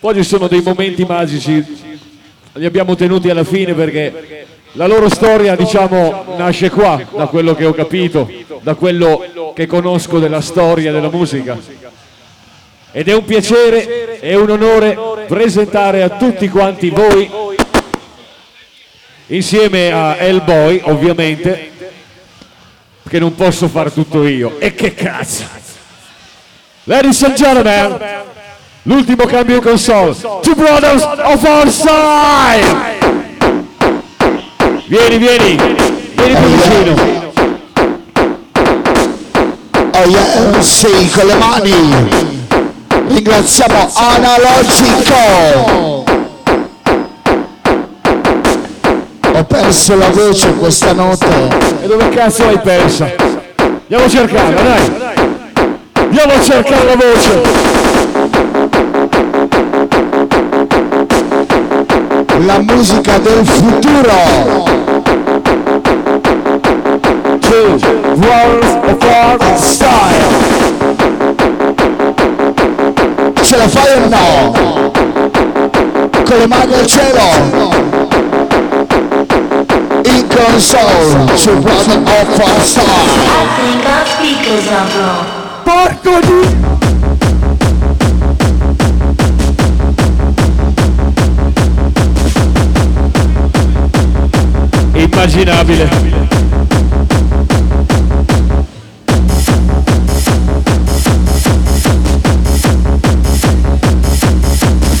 [0.00, 1.64] Poi ci sono dei momenti magici,
[2.52, 7.64] li abbiamo tenuti alla fine perché la loro storia, diciamo, nasce qua, da quello che
[7.64, 8.30] ho capito,
[8.60, 11.58] da quello che conosco della storia della musica.
[12.92, 17.28] Ed è un piacere e un onore presentare a tutti quanti voi,
[19.26, 21.72] insieme a Hellboy, ovviamente,
[23.08, 24.60] che non posso fare tutto io.
[24.60, 25.44] E che cazzo!
[26.84, 27.98] Ladies and gentlemen,
[28.82, 32.96] l'ultimo cambio console, Two Brothers of Our Side!
[34.86, 35.56] Vieni, vieni,
[36.14, 37.16] vieni più vicino.
[39.92, 41.72] Oh yeah, sì, con le mani.
[43.08, 45.14] Ringraziamo Analogico.
[49.34, 51.26] Ho perso la voce questa notte.
[51.82, 53.12] E dove cazzo l'hai persa?
[53.56, 54.90] Andiamo a cercarla, dai.
[55.92, 57.42] Andiamo a cercare la voce.
[62.46, 64.12] La musica del futuro.
[67.40, 68.22] Two of
[69.02, 70.28] Our Style.
[73.42, 74.52] Ce la fai o no?
[76.24, 77.22] Con le mani al cielo.
[80.04, 82.86] In console, Two Brothers of Our Style.
[85.64, 87.07] Porco di...
[94.98, 95.88] Immaginabile.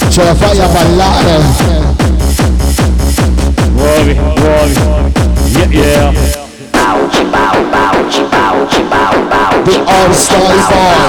[0.08, 1.40] Ce la fai a ballare.
[3.74, 4.80] Muovi, muovi.
[5.52, 6.12] Yeah, yeah.
[9.64, 11.08] The All Style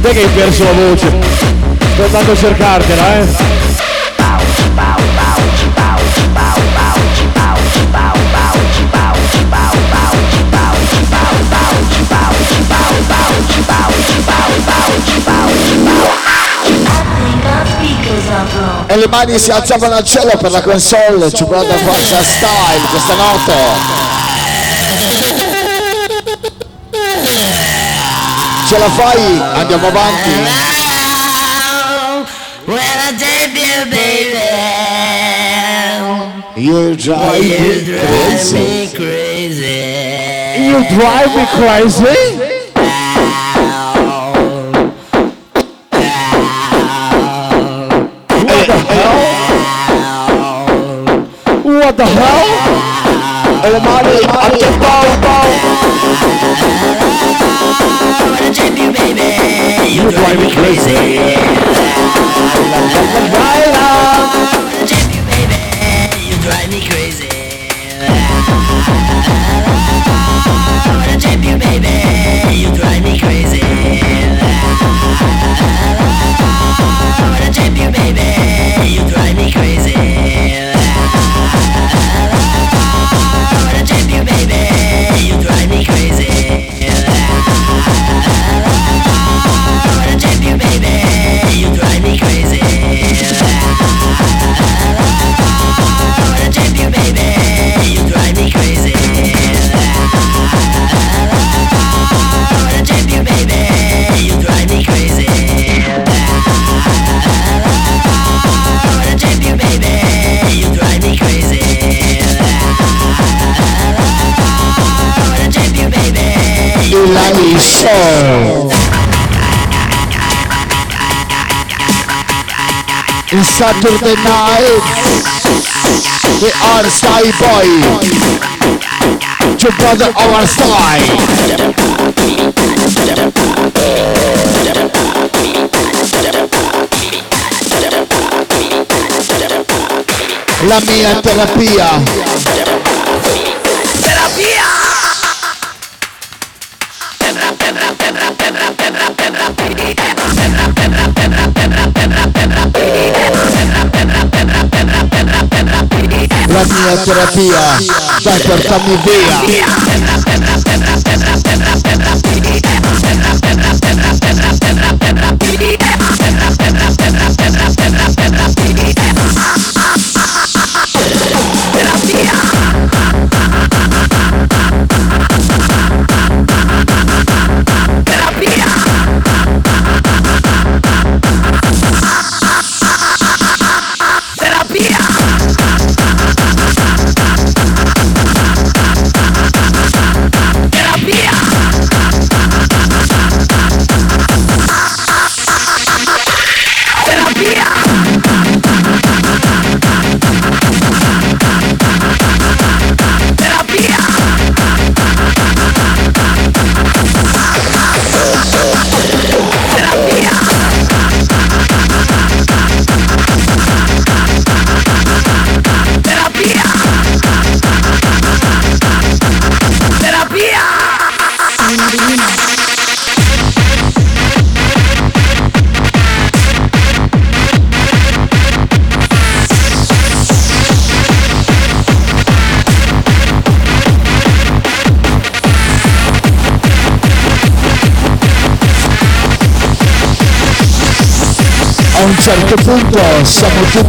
[0.00, 1.12] te che hai perso la voce.
[1.92, 3.64] Sto andando a cercartela, eh.
[18.88, 23.14] E le mani si alzavano al cielo per la console, ci guarda forza style questa
[23.14, 24.05] notte.
[28.78, 30.30] la fai, andiamo avanti.
[36.56, 39.68] You drive me crazy.
[40.58, 42.54] You drive me crazy.
[51.62, 52.46] What the hell?
[53.68, 54.45] Oh, my, my.
[60.06, 61.36] you drive me crazy.
[123.32, 124.84] In Saturday night,
[126.42, 127.68] we are Style Boy.
[129.78, 131.16] Brother our style.
[140.68, 142.75] La mia terapia.
[156.86, 157.78] Mia terapia,
[158.22, 158.96] dai portami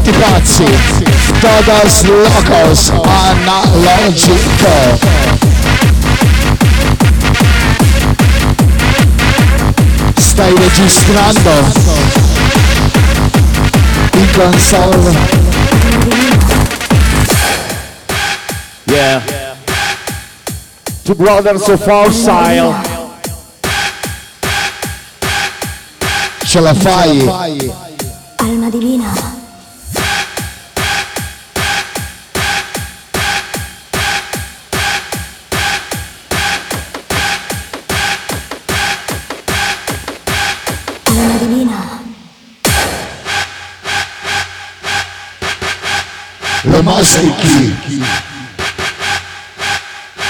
[0.07, 0.65] tutti pazzi,
[1.41, 4.69] todos locos, analogico.
[10.17, 11.51] Stai registrando
[14.13, 15.15] in console.
[18.85, 19.21] Yeah.
[21.03, 22.75] Two brothers of our style.
[26.45, 27.27] Ce la fai?
[28.37, 29.36] Alma divina,
[46.97, 48.01] mastichi.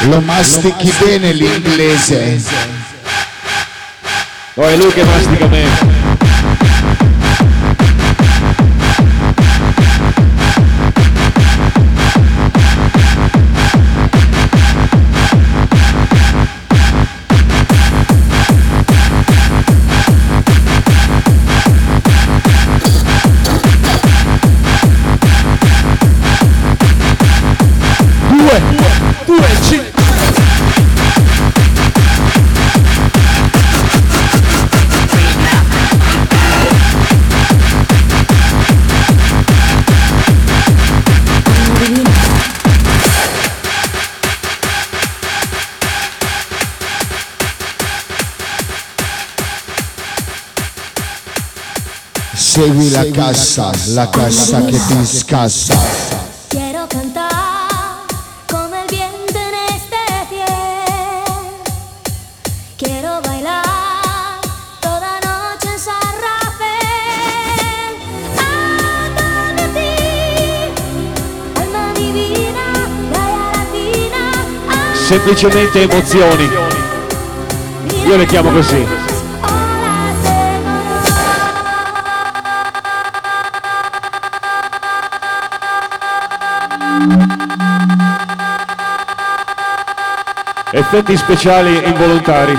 [0.09, 2.41] Lo mastichi bene l'inglese.
[4.55, 5.96] Oh, è lui che mastica me.
[52.57, 55.77] Segui la cassa, la cassa che ti scassa.
[56.47, 58.01] quiero cantar
[58.47, 61.23] como el viento en este fiel.
[62.75, 64.41] Quiero bailar
[64.81, 67.93] toda noche en San Rafael.
[69.55, 69.93] De ti,
[71.61, 72.65] alma divina,
[73.13, 74.23] raya latina.
[75.07, 76.49] Semplicemente emozioni.
[78.07, 79.06] Io le chiamo così.
[90.89, 92.57] Effetti speciali involontari.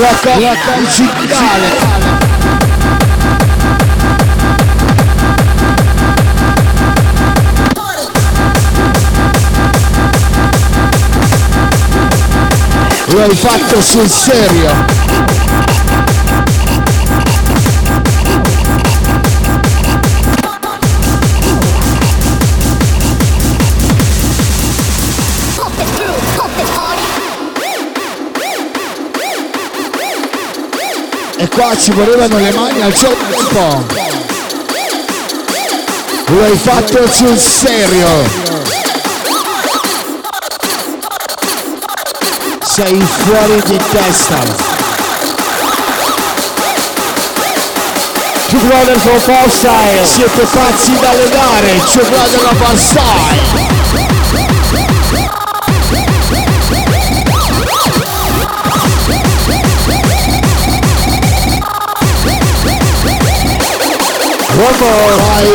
[0.00, 2.09] La cassa musicale.
[13.12, 14.70] Lo hai fatto sul serio.
[31.36, 33.86] E qua ci volevano le mani al tempo.
[36.26, 38.69] Lo hai fatto sul serio.
[42.82, 44.38] sei fuori di testa.
[48.48, 53.68] Two brother from far style Siete pazzi da legare Two brother from far style
[64.56, 65.48] One more Vai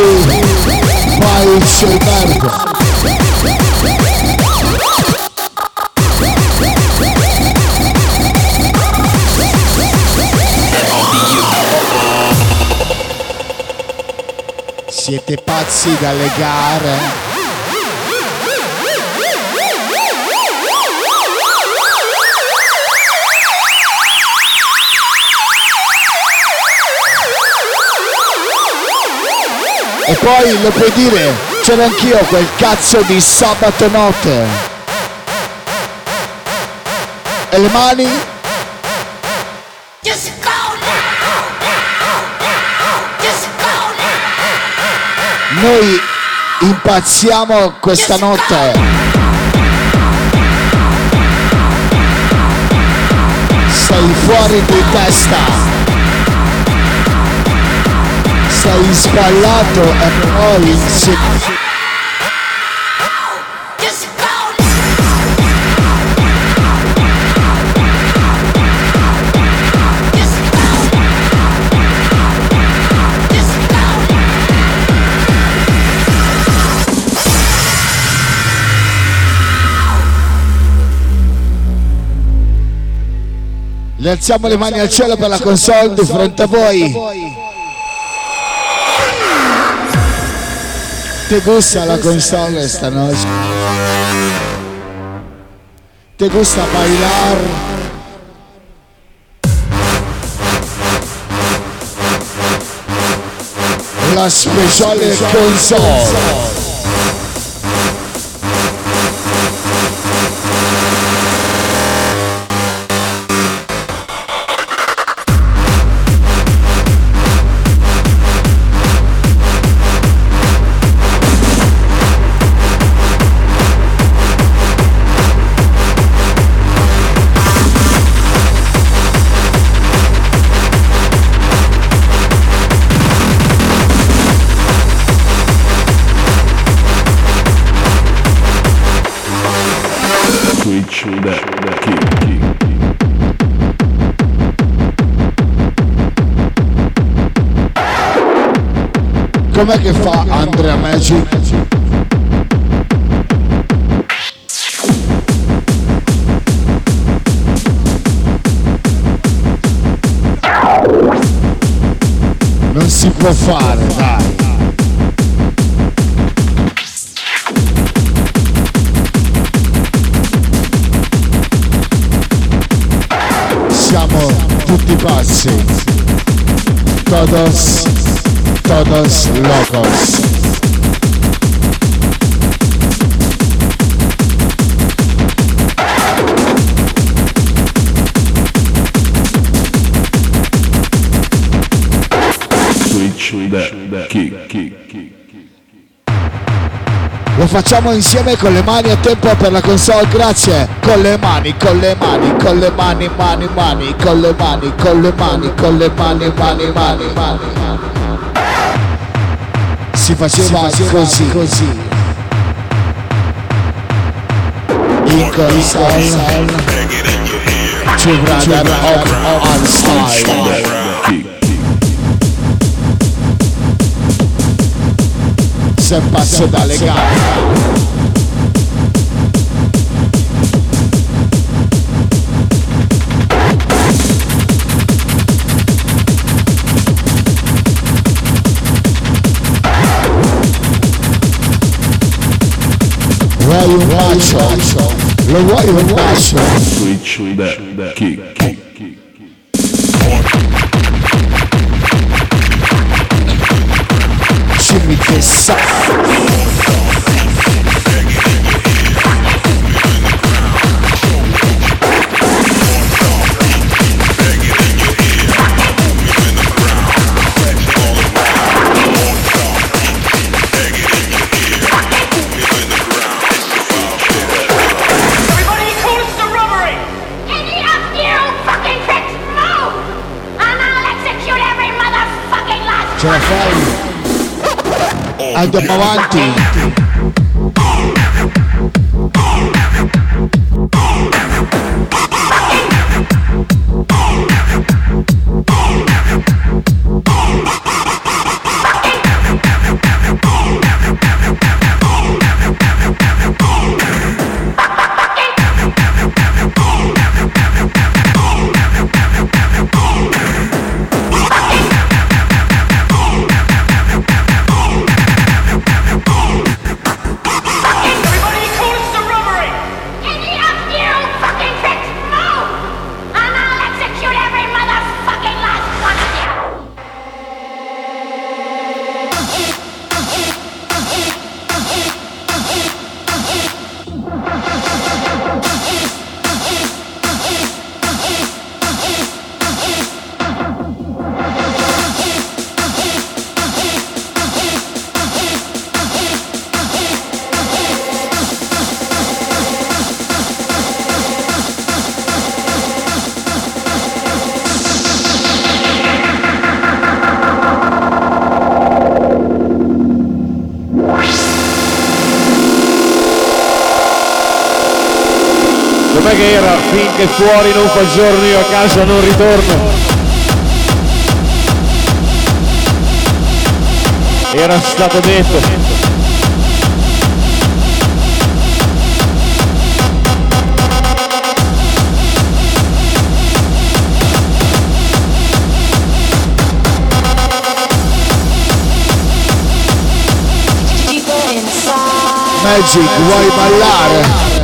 [1.19, 2.74] Vai Scelberto
[15.05, 16.97] Siete pazzi da legare?
[30.07, 34.47] E poi lo puoi dire, c'ero anch'io quel cazzo di sabato notte.
[37.51, 38.09] E le mani?
[40.01, 40.64] Just go
[45.61, 46.01] Noi
[46.59, 48.73] impazziamo questa notte.
[53.69, 55.37] Sei fuori di testa.
[58.49, 61.54] Sei sballato e poi insieme.
[84.05, 86.95] Le alziamo le mani al cielo per la console di fronte a voi.
[91.27, 93.25] Te gusta la console esta noche?
[96.17, 97.37] ¿Te gusta bailar?
[104.13, 106.64] La speciale console.
[149.55, 151.27] Com'è che fa Andrea Magic?
[162.73, 164.35] Non si può fare, dai.
[173.69, 174.19] Siamo
[174.65, 175.63] tutti pazzi.
[177.05, 177.83] Todos,
[178.67, 180.21] todos locos.
[192.77, 195.11] Switch that kick, kick, kick.
[197.37, 200.67] Lo facciamo insieme con le mani a tempo per la console, grazie.
[200.81, 205.01] Con le mani, con le mani, con le mani, mani, mani, con le mani, con
[205.01, 207.94] le mani, con le mani, mani, mani, mani.
[210.05, 211.65] Si faceva, così, così.
[215.05, 216.45] In console.
[217.97, 220.61] To brother of, of style.
[221.05, 221.57] Kick, kick.
[225.79, 227.44] Se pazzo da legare.
[243.45, 244.39] Raio Macho,
[245.31, 246.37] Leroy Macho.
[246.59, 248.57] Switch that, that kick, kick.
[254.75, 256.04] Give me this side.
[285.35, 286.84] Andiamo avanti.
[366.15, 366.55] Com'è che era?
[366.71, 369.53] Finché fuori non fa giorno io a casa non ritorno.
[374.33, 375.63] Era stato detto.
[392.41, 394.34] Magic, vuoi ballare?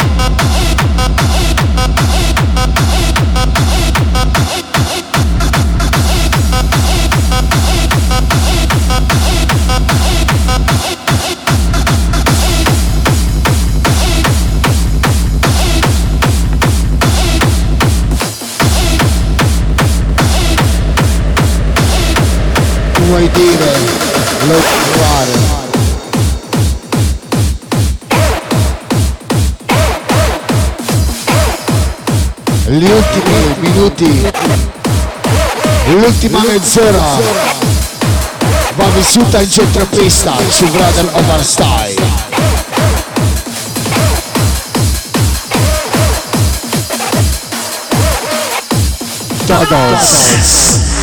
[23.12, 23.72] Vuoi dire?
[24.48, 24.60] Lo
[25.02, 25.32] fare.
[32.68, 34.32] Gli ultimi minuti,
[35.88, 37.20] l'ultima mezz'ora
[38.76, 42.30] va vissuta in centropista su Brother Overstyle.
[49.46, 51.01] Todos.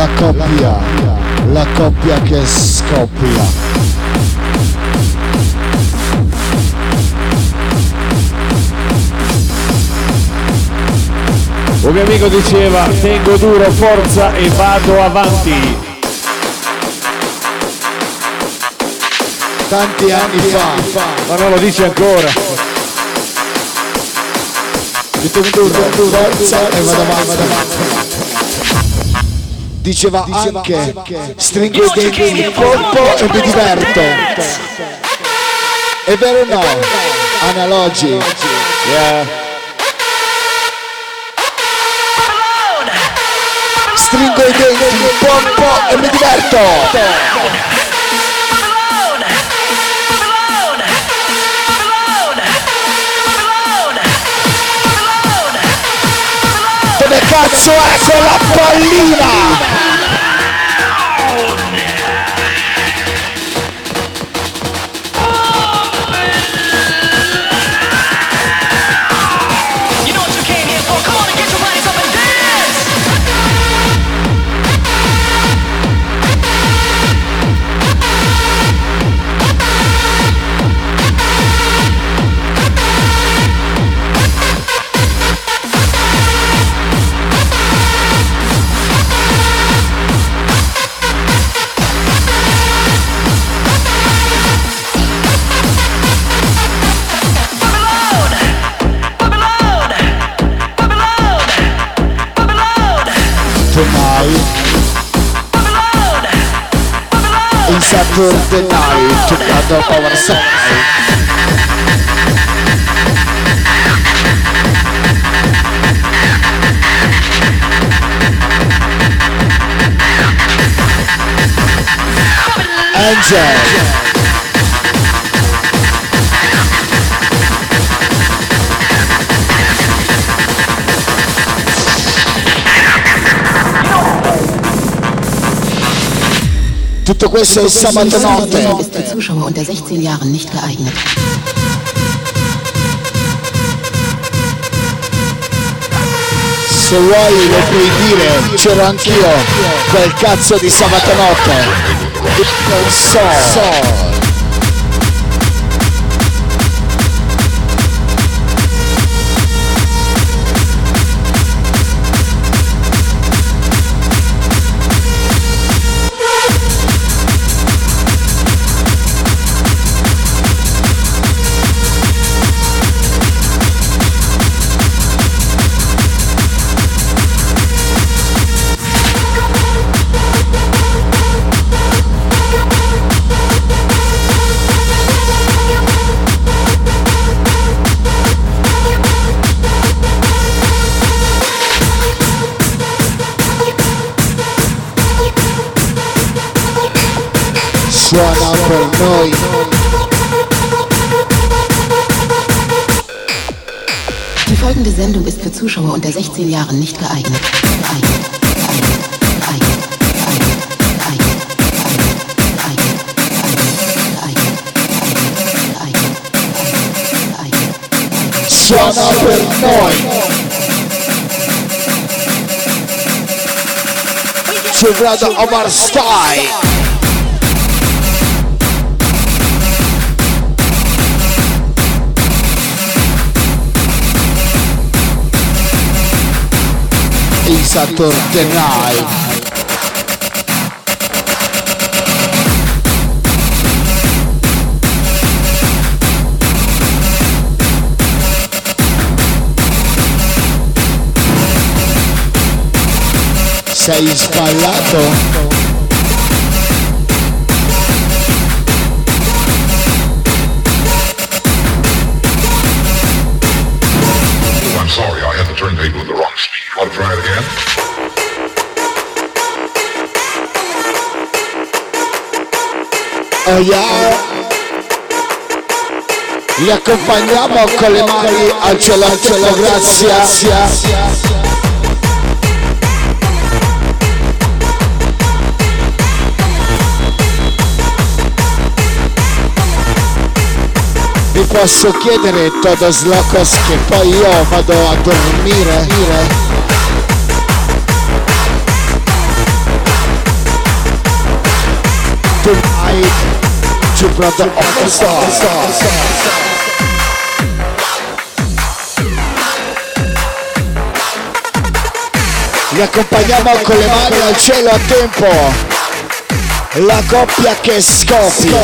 [0.00, 0.78] La coppia,
[1.52, 3.44] la coppia che scoppia.
[11.82, 15.76] Un mio amico diceva tengo duro, forza e vado avanti.
[19.68, 22.30] Tanti anni fa, Ma non lo dice ancora.
[26.08, 27.99] forza e vado avanti.
[29.80, 30.94] Diceva anche,
[31.36, 34.00] stringo i denti il colpo e mi diverto.
[36.04, 36.62] È vero o no?
[37.48, 38.08] Analogi.
[38.88, 39.26] Yeah.
[43.94, 47.79] Stringo i denti, il colpo e mi diverto.
[57.30, 59.99] Cazzo è quella pallina?
[137.40, 138.80] Questo è il sabato Diese Sendung notte.
[138.80, 140.92] ist für Zuschauer unter 16 Jahren nicht geeignet.
[146.68, 149.32] Se vuoi lo puoi dire, c'ero anch'io,
[149.90, 151.54] quel cazzo di sabato notte.
[152.68, 154.09] Non so.
[198.12, 199.36] run out for noise.
[204.48, 207.40] Die folgende Sendung ist für Zuschauer unter 16 Jahren nicht geeignet.
[207.80, 208.20] geeignet.
[218.70, 220.00] Run up and noise.
[224.80, 226.69] Together of our style.
[237.52, 239.04] Il Saturday Night.
[253.72, 255.49] Sei sballato?
[273.52, 274.16] Oh yeah.
[276.58, 280.08] Li accompagniamo con le mani al cielo, al cielo, grazie.
[291.32, 295.88] Vi posso chiedere todos locos che poi io vado a dormire?
[302.42, 303.29] Tonight,
[304.00, 305.40] to brother of the stars.
[312.70, 315.28] Li accompagniamo con le mani al cielo a tempo.
[316.86, 318.62] La coppia che scoppia.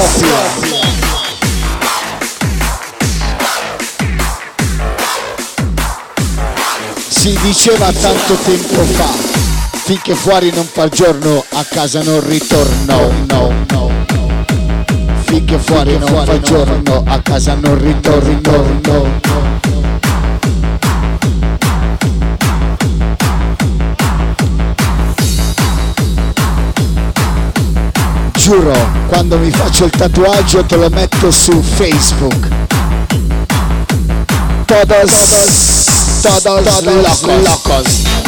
[7.09, 9.09] Si diceva tanto tempo fa,
[9.85, 12.85] finché fuori non fa giorno, a casa non ritorno.
[12.87, 13.86] No, no, no.
[15.27, 18.81] Finché fuori non fa giorno, a casa non ritorno.
[18.85, 19.25] No,
[28.35, 28.73] Giuro,
[29.09, 32.47] quando mi faccio il tatuaggio te lo metto su Facebook.
[34.67, 37.43] Todos, todos, locos.
[37.43, 38.26] locos.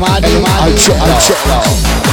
[0.00, 2.07] I'll check, I check out.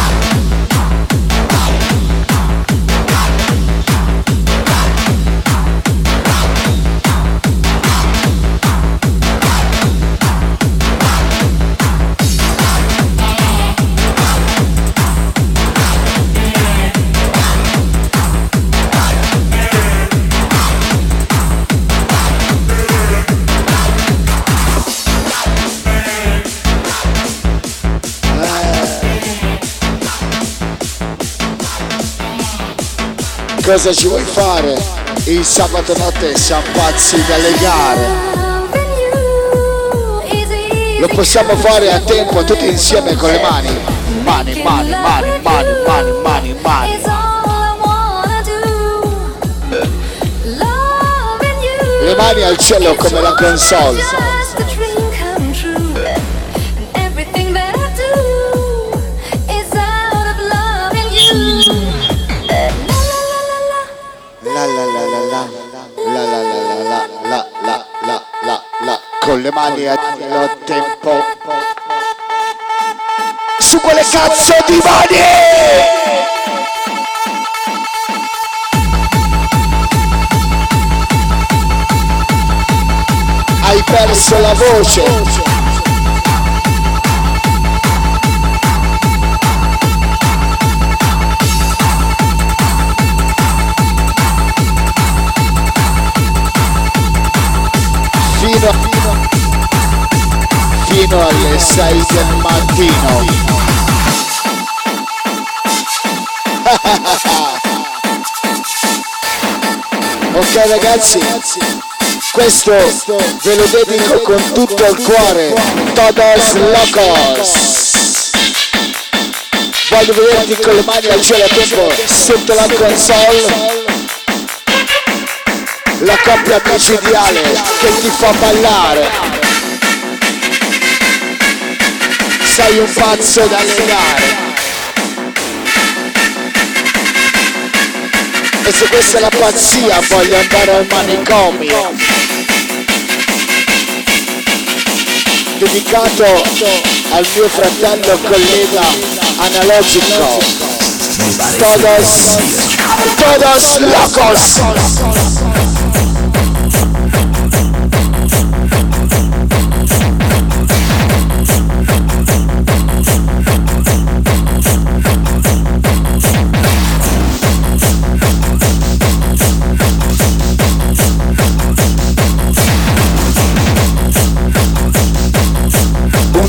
[33.65, 34.77] Cosa ci vuoi fare?
[35.23, 38.05] Il sabato notte siamo pazzi da legare.
[40.99, 43.75] Lo possiamo fare a tempo tutti insieme con le mani.
[44.21, 47.01] Mani, mani, mani, mani, mani, mani, mani.
[52.01, 54.34] Le mani al cielo come la console.
[69.45, 71.23] Le mani al tempo.
[73.59, 75.19] Su quelle cazzo di mani!
[83.61, 85.54] Hai perso la voce.
[101.15, 103.25] Fino alle 6 del mattino.
[110.33, 111.19] ok ragazzi,
[112.33, 112.73] questo
[113.43, 115.53] ve lo dedico con tutto il cuore,
[115.93, 118.31] todos locos.
[119.89, 123.83] Voglio vederti con le mani al cielo a tempo sotto la console.
[125.99, 127.41] La coppia micidiale
[127.79, 129.34] che ti fa ballare.
[132.55, 134.23] Sei un pazzo da legare.
[138.63, 141.91] E se questa è la pazzia voglio andare al manicomio.
[145.57, 146.23] Dedicato
[147.11, 148.83] al mio fratello collega
[149.35, 150.39] analogico.
[151.57, 152.37] Todos
[153.17, 155.74] Todos locos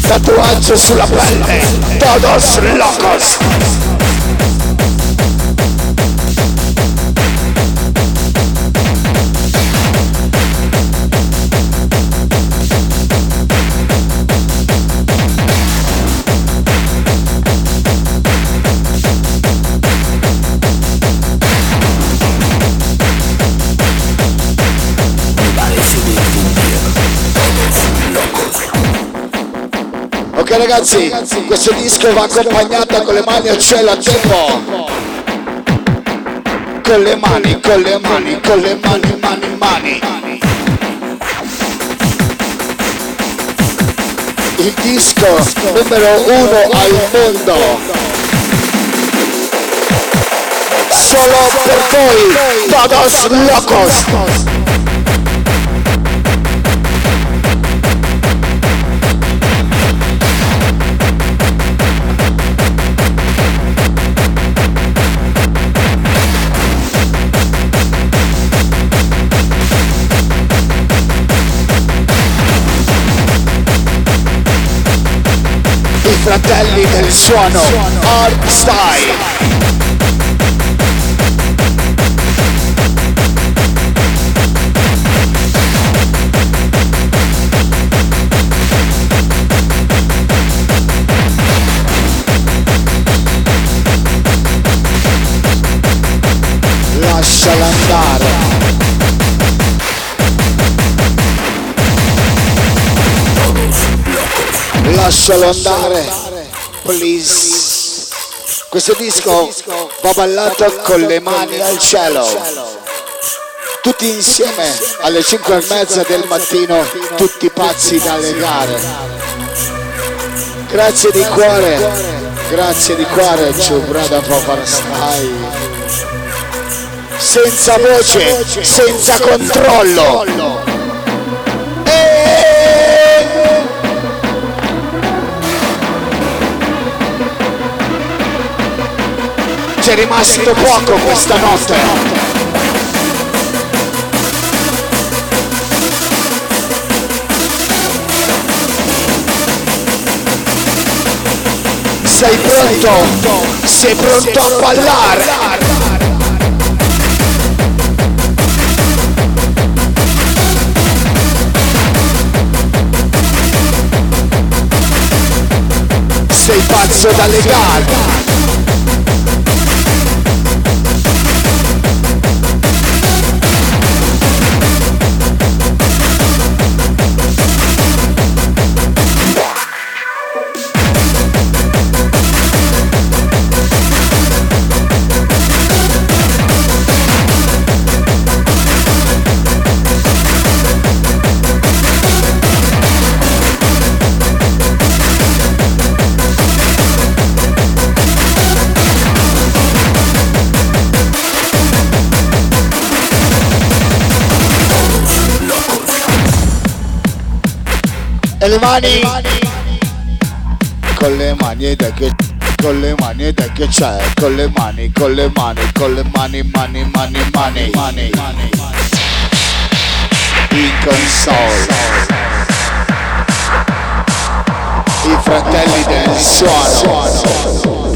[0.07, 1.61] Tatuaggio sulla pelle
[1.99, 3.39] Todos locos
[30.77, 34.91] ragazzi, questo disco va accompagnato con le mani al cielo a tempo.
[36.83, 40.41] Con le mani, con le mani, con le mani, mani, mani.
[44.59, 45.27] Il disco
[45.73, 47.57] numero uno al mondo.
[50.91, 54.56] Solo per voi, todos locos.
[76.27, 77.61] Fratelli del suono,
[78.03, 79.56] Art Style.
[105.07, 106.05] Lascialo andare,
[106.83, 108.09] please.
[108.69, 109.49] Questo disco
[110.03, 112.27] va ballato con le mani al cielo.
[113.83, 114.69] Tutti insieme
[115.03, 118.81] alle 5 e mezza del mattino, tutti pazzi da legare.
[120.71, 121.79] Grazie di cuore,
[122.51, 125.35] grazie di cuore, Ciubrada Poparstai.
[127.17, 130.76] Senza voce, senza controllo.
[139.87, 141.75] C'è rimasto poco questa notte.
[152.03, 153.47] Sei pronto?
[153.65, 155.25] Sei pronto a ballare?
[166.29, 168.66] Sei pazzo da legare?
[214.19, 218.51] Con le mani, con le mani, con le mani, mani, mani, mani, mani
[220.53, 221.67] In console.
[225.05, 227.87] I fratelli del suono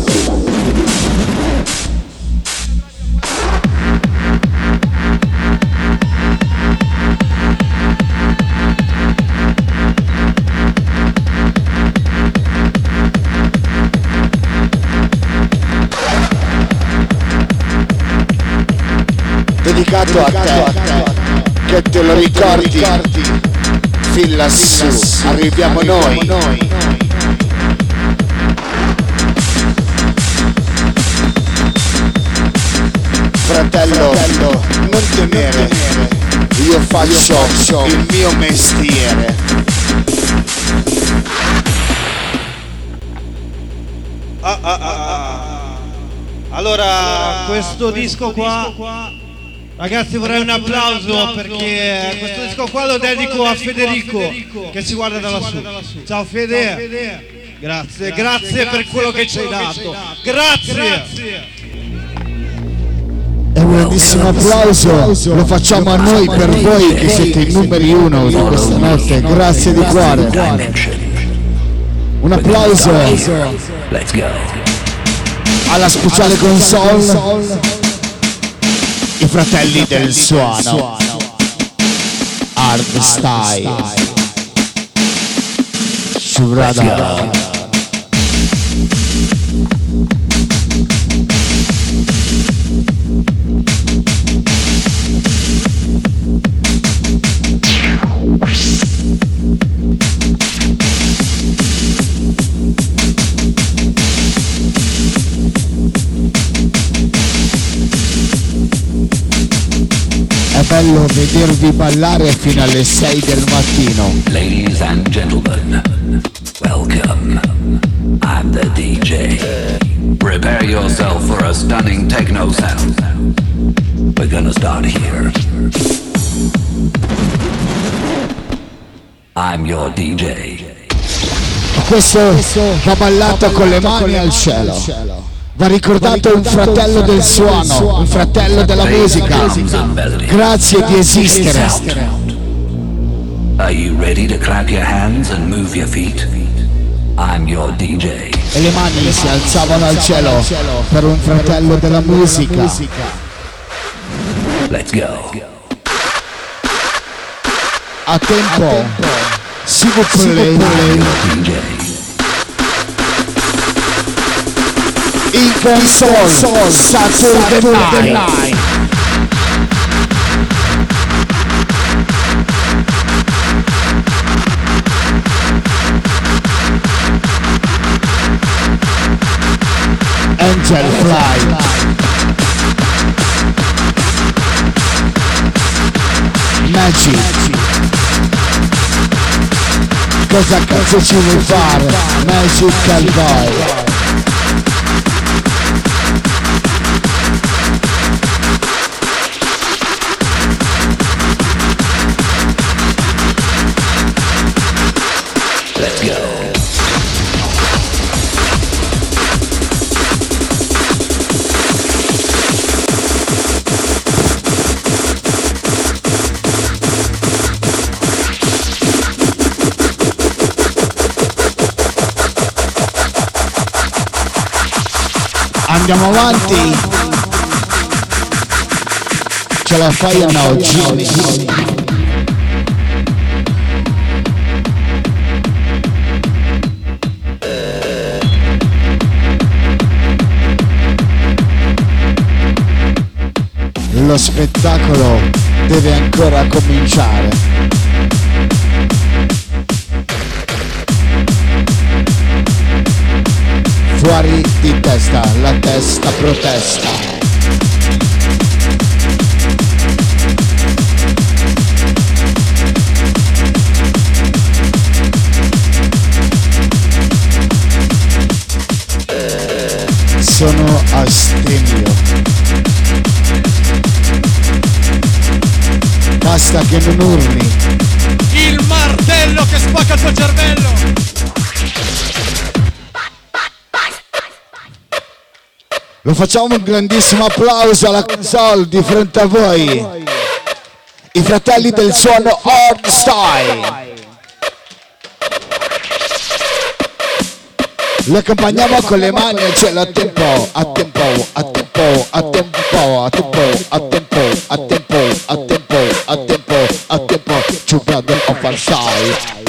[20.10, 21.04] dedicato a te
[21.66, 22.82] che te lo ricordi.
[24.12, 24.88] Fin lassù
[25.26, 26.28] arriviamo noi.
[33.32, 34.14] Fratello
[34.90, 35.68] non temere.
[36.64, 39.34] Io faccio il mio mestiere.
[44.40, 45.78] Ah, ah, ah, ah.
[46.52, 48.72] Allora, questo disco qua,
[49.80, 54.18] ragazzi vorrei un applauso perché questo disco qua lo dedico a Federico
[54.70, 55.62] che si guarda da lassù.
[56.06, 61.58] Ciao Fede, grazie, grazie per quello che ci hai dato, grazie.
[63.52, 68.28] E un grandissimo applauso lo facciamo a noi per voi che siete i numeri uno
[68.28, 69.20] di questa notte.
[69.22, 70.72] Grazie di cuore.
[72.20, 72.92] Un applauso
[73.88, 74.26] Let's go.
[75.70, 77.69] alla speciale console.
[79.22, 80.96] I fratelli del suono.
[82.54, 83.70] Hard style.
[86.16, 87.49] Suvrada.
[110.80, 114.22] Bello vedervi ballare fino alle 6 del mattino.
[114.30, 115.82] Ladies and gentlemen,
[116.60, 117.38] welcome.
[118.22, 120.16] I'm the DJ.
[120.16, 122.98] Prepare yourself for a stunning techno sound.
[124.16, 125.30] We're gonna start here.
[129.36, 130.64] I'm your DJ.
[131.88, 132.34] Questo
[132.84, 135.29] va ballato con le mani al cielo.
[135.60, 139.46] Va ricordato un fratello del suono, un fratello della musica.
[140.26, 141.68] Grazie di esistere.
[143.58, 146.26] Are you ready to clap your hands and move your feet?
[147.18, 148.30] I'm your DJ.
[148.54, 150.42] E le mani si alzavano al cielo
[150.88, 152.62] per un fratello della musica.
[154.68, 155.30] Let's go.
[158.04, 158.82] A tempo.
[159.66, 161.79] Si vous plaît.
[165.32, 166.70] In console.
[166.70, 168.56] Saturday night.
[180.38, 181.38] Angel Fly.
[186.70, 187.18] Magic.
[190.28, 191.86] Cosa cazzo ci vuoi fare?
[192.26, 193.89] Magic Cowboy.
[225.66, 226.76] Andiamo avanti.
[229.64, 231.79] Ce la fai o no, Jimmy?
[244.10, 245.20] Lo spettacolo
[245.68, 247.28] deve ancora cominciare.
[253.98, 256.88] Fuori di testa, la testa protesta.
[270.18, 272.39] Sono astemio.
[276.30, 277.48] Basta che non urli.
[278.34, 280.68] il martello che spacca il tuo cervello.
[286.02, 289.84] Lo facciamo un grandissimo applauso alla console di fronte a voi.
[291.14, 293.88] I fratelli del suono Hard Style.
[298.04, 303.02] Lo accompagniamo con le mani al cielo a tempo, a tempo, a tempo, a tempo,
[303.02, 304.79] a tempo, a tempo, a tempo,
[307.70, 309.39] to Rebel of Versailles.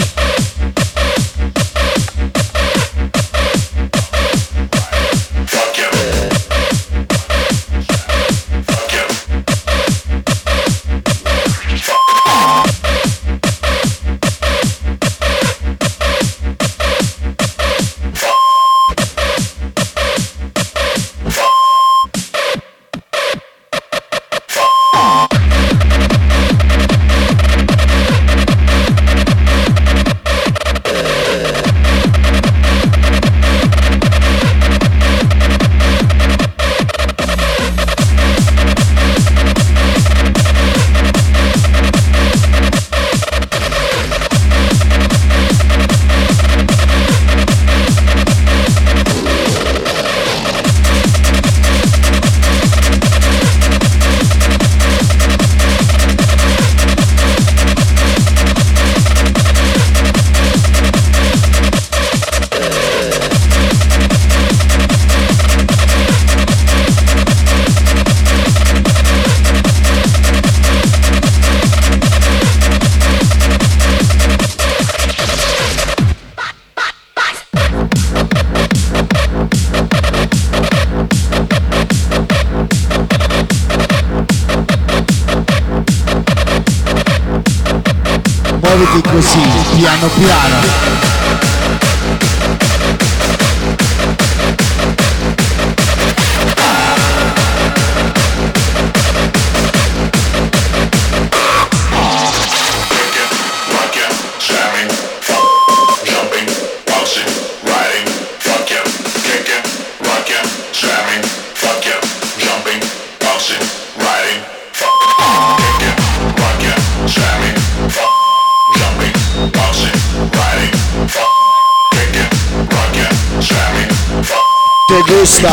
[124.91, 125.49] Te gusta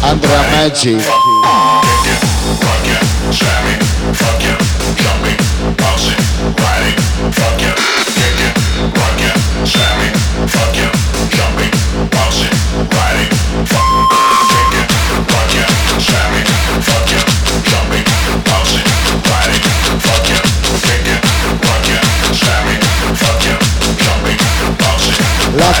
[0.00, 1.02] Andrea Magic.
[25.58, 25.72] La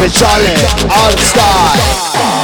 [0.00, 0.54] with Charlie
[0.90, 2.37] on style.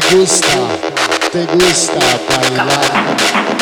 [0.00, 0.48] Te gusta,
[1.30, 3.53] te gusta bailar.